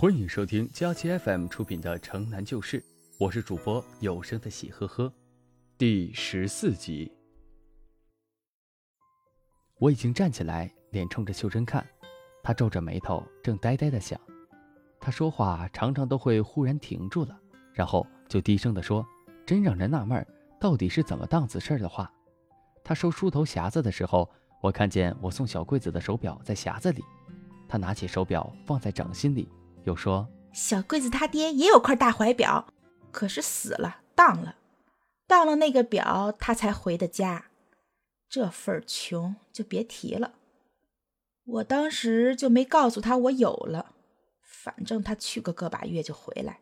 [0.00, 2.80] 欢迎收听佳期 FM 出品的《城南旧事》，
[3.18, 5.12] 我是主播有声的喜呵呵，
[5.76, 7.12] 第十四集。
[9.76, 11.86] 我已经站起来，脸冲着秀珍看，
[12.42, 14.18] 她皱着眉头，正呆呆的想。
[14.98, 17.38] 她说话常常都会忽然停住了，
[17.74, 19.06] 然后就低声的说
[19.44, 20.26] ：“真让人纳闷，
[20.58, 22.10] 到底是怎么档子事儿的话。”
[22.82, 24.26] 她收梳头匣子的时候，
[24.62, 27.04] 我看见我送小桂子的手表在匣子里，
[27.68, 29.46] 她拿起手表放在掌心里。
[29.84, 32.72] 又说：“小桂子他爹也有块大怀表，
[33.10, 34.56] 可是死了，当了，
[35.26, 37.46] 当了那个表，他才回的家。
[38.28, 40.34] 这份穷就别提了。
[41.44, 43.94] 我当时就没告诉他我有了，
[44.42, 46.60] 反正他去个个把月就回来。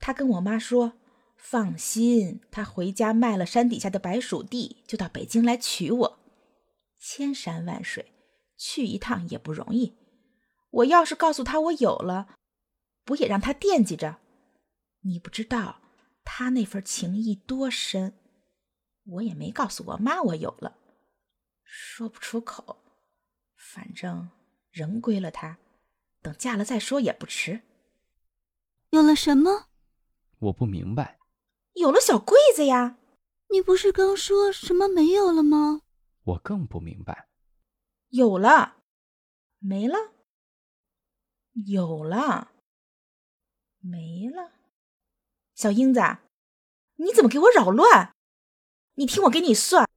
[0.00, 0.94] 他跟我妈说，
[1.36, 6.18] 放心，他回家卖了山底下的白薯地，就到北京来娶我。
[6.98, 8.12] 千山万水，
[8.56, 9.94] 去一趟也不容易。
[10.70, 12.28] 我要是告诉他我有了。”
[13.06, 14.18] 不也让他惦记着？
[15.00, 15.80] 你不知道
[16.24, 18.12] 他那份情谊多深。
[19.04, 20.76] 我也没告诉我妈我有了，
[21.62, 22.82] 说不出口。
[23.54, 24.28] 反正
[24.72, 25.58] 人归了他，
[26.20, 27.62] 等嫁了再说也不迟。
[28.90, 29.68] 有了什么？
[30.40, 31.18] 我不明白。
[31.74, 32.98] 有了小柜子呀！
[33.50, 35.82] 你不是刚说什么没有了吗？
[36.24, 37.28] 我更不明白。
[38.08, 38.78] 有了，
[39.60, 39.96] 没了，
[41.66, 42.50] 有了。
[43.86, 44.52] 没了，
[45.54, 46.00] 小英子，
[46.96, 48.14] 你怎么给我扰乱？
[48.94, 49.88] 你听我给你算。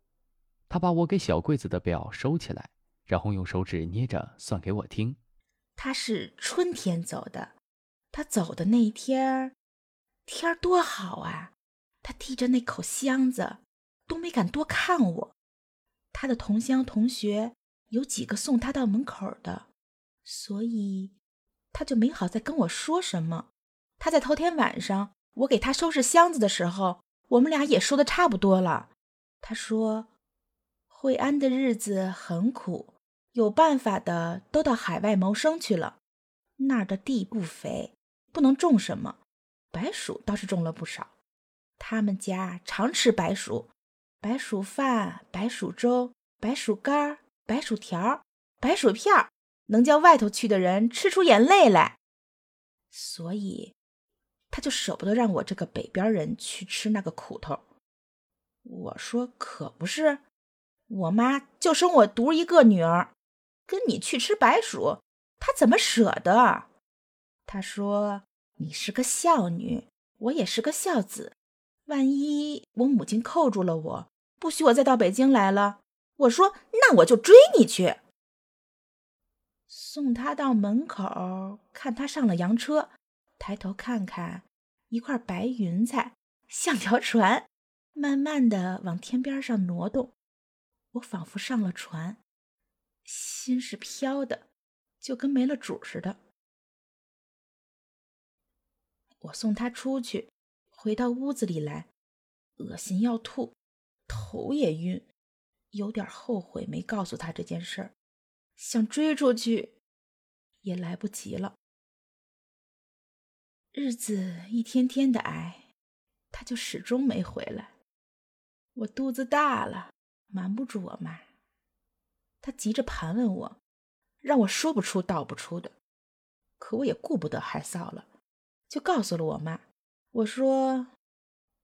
[0.67, 2.69] 他把我给小桂子的表收起来，
[3.05, 5.15] 然后用手指捏着算给我听。
[5.75, 7.55] 他是春天走的，
[8.11, 9.55] 他走的那一天
[10.25, 11.53] 天多好啊！
[12.03, 13.57] 他提着那口箱子，
[14.05, 15.35] 都没敢多看我。
[16.13, 17.55] 他的同乡同学
[17.87, 19.67] 有几个送他到门口的，
[20.23, 21.13] 所以
[21.71, 23.49] 他就没好再跟我说什么。
[23.99, 28.89] 他在头天晚上，我给他收拾箱子的时候，我们俩也说的差不多了。
[29.41, 30.07] 他说
[30.87, 32.93] ：“惠安的日子很苦，
[33.33, 35.97] 有办法的都到海外谋生去了。
[36.57, 37.93] 那儿的地不肥，
[38.31, 39.17] 不能种什么，
[39.71, 41.07] 白薯倒是种了不少。
[41.77, 43.69] 他们家常吃白薯，
[44.19, 48.21] 白薯饭、白薯粥、白薯干、白薯条、
[48.59, 49.29] 白薯片，
[49.67, 51.97] 能叫外头去的人吃出眼泪来。
[52.89, 53.73] 所以。”
[54.51, 57.59] 他就舍不得让我这个北边人去吃那个苦头。
[58.63, 60.19] 我说可不是，
[60.87, 63.11] 我妈就生我独一个女儿，
[63.65, 64.99] 跟你去吃白薯，
[65.39, 66.65] 她怎么舍得？
[67.45, 68.23] 他说
[68.55, 69.87] 你是个孝女，
[70.17, 71.33] 我也是个孝子，
[71.85, 75.79] 万一我母亲扣住了我，不许我再到北京来了。
[76.17, 77.95] 我说那我就追你去，
[79.67, 82.89] 送他到门口，看他上了洋车。
[83.39, 84.43] 抬头看看，
[84.89, 86.15] 一块白云彩
[86.47, 87.49] 像条船，
[87.93, 90.13] 慢慢的往天边上挪动。
[90.91, 92.21] 我仿佛上了船，
[93.05, 94.49] 心是飘的，
[94.99, 96.19] 就跟没了主似的。
[99.19, 100.29] 我送他出去，
[100.69, 101.89] 回到屋子里来，
[102.57, 103.53] 恶心要吐，
[104.07, 105.07] 头也晕，
[105.71, 107.93] 有点后悔没告诉他这件事儿，
[108.55, 109.77] 想追出去，
[110.61, 111.55] 也来不及了。
[113.71, 115.75] 日子一天天的挨，
[116.31, 117.71] 他就始终没回来。
[118.73, 119.93] 我肚子大了，
[120.27, 121.21] 瞒不住我妈。
[122.41, 123.61] 他急着盘问我，
[124.19, 125.71] 让我说不出道不出的。
[126.57, 128.07] 可我也顾不得害臊了，
[128.67, 129.61] 就告诉了我妈。
[130.11, 130.87] 我说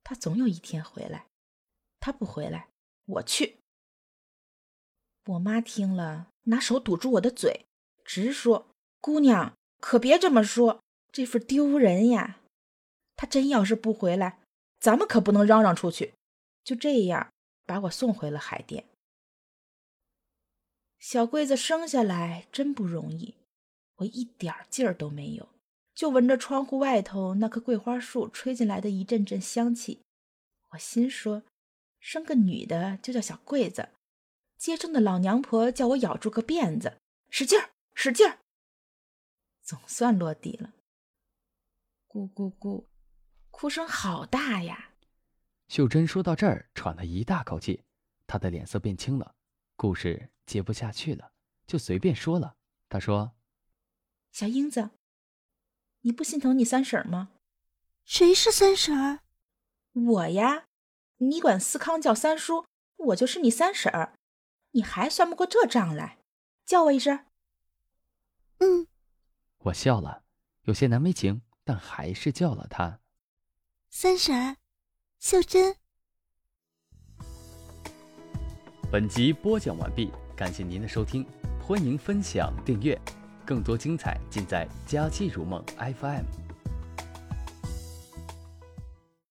[0.03, 1.25] 他总有一天回来，
[1.99, 2.69] 他不回来，
[3.05, 3.57] 我去。
[5.25, 7.65] 我妈听了，拿手堵住我的嘴，
[8.03, 8.67] 直说
[9.01, 10.79] ：“姑娘，可别这么说。”
[11.15, 12.41] 这份丢人呀！
[13.15, 14.41] 他真要是不回来，
[14.81, 16.13] 咱们可不能嚷嚷出去。
[16.61, 17.31] 就这样
[17.65, 18.83] 把我送回了海淀。
[20.99, 23.35] 小桂子生下来真不容易，
[23.95, 25.47] 我一点劲儿都没有，
[25.93, 30.01] 就闻着窗户外头那棵桂花树吹进来的一阵阵香气。
[30.71, 31.43] 我心说，
[31.97, 33.87] 生个女的就叫小桂子。
[34.57, 36.97] 接生的老娘婆叫我咬住个辫子，
[37.29, 38.39] 使劲儿，使劲儿，
[39.63, 40.73] 总算落地了。
[42.15, 42.85] 咕咕咕，
[43.51, 44.91] 哭声好大呀！
[45.67, 47.83] 秀珍说到这儿，喘了一大口气，
[48.25, 49.35] 她的脸色变青了。
[49.75, 51.33] 故事接不下去了，
[51.67, 52.55] 就随便说了。
[52.87, 53.33] 她说
[54.31, 54.91] ：“小英子，
[56.03, 57.31] 你不心疼你三婶吗
[58.05, 59.19] ？”“谁是三婶儿
[59.91, 60.67] ？”“我呀，
[61.17, 62.65] 你管思康叫三叔，
[62.95, 64.13] 我就是你三婶儿。
[64.71, 66.19] 你还算不过这账来，
[66.63, 67.25] 叫我一声。
[68.59, 68.87] ”“嗯。”
[69.63, 70.23] 我笑了。
[70.61, 72.99] 有些难为情，但还是叫了他
[73.89, 74.55] 三婶，
[75.19, 75.75] 秀珍。
[78.91, 81.25] 本集播讲完毕，感谢您的收听，
[81.59, 82.97] 欢迎分享订阅，
[83.43, 85.61] 更多精彩尽在《佳期如梦》
[85.95, 86.44] FM。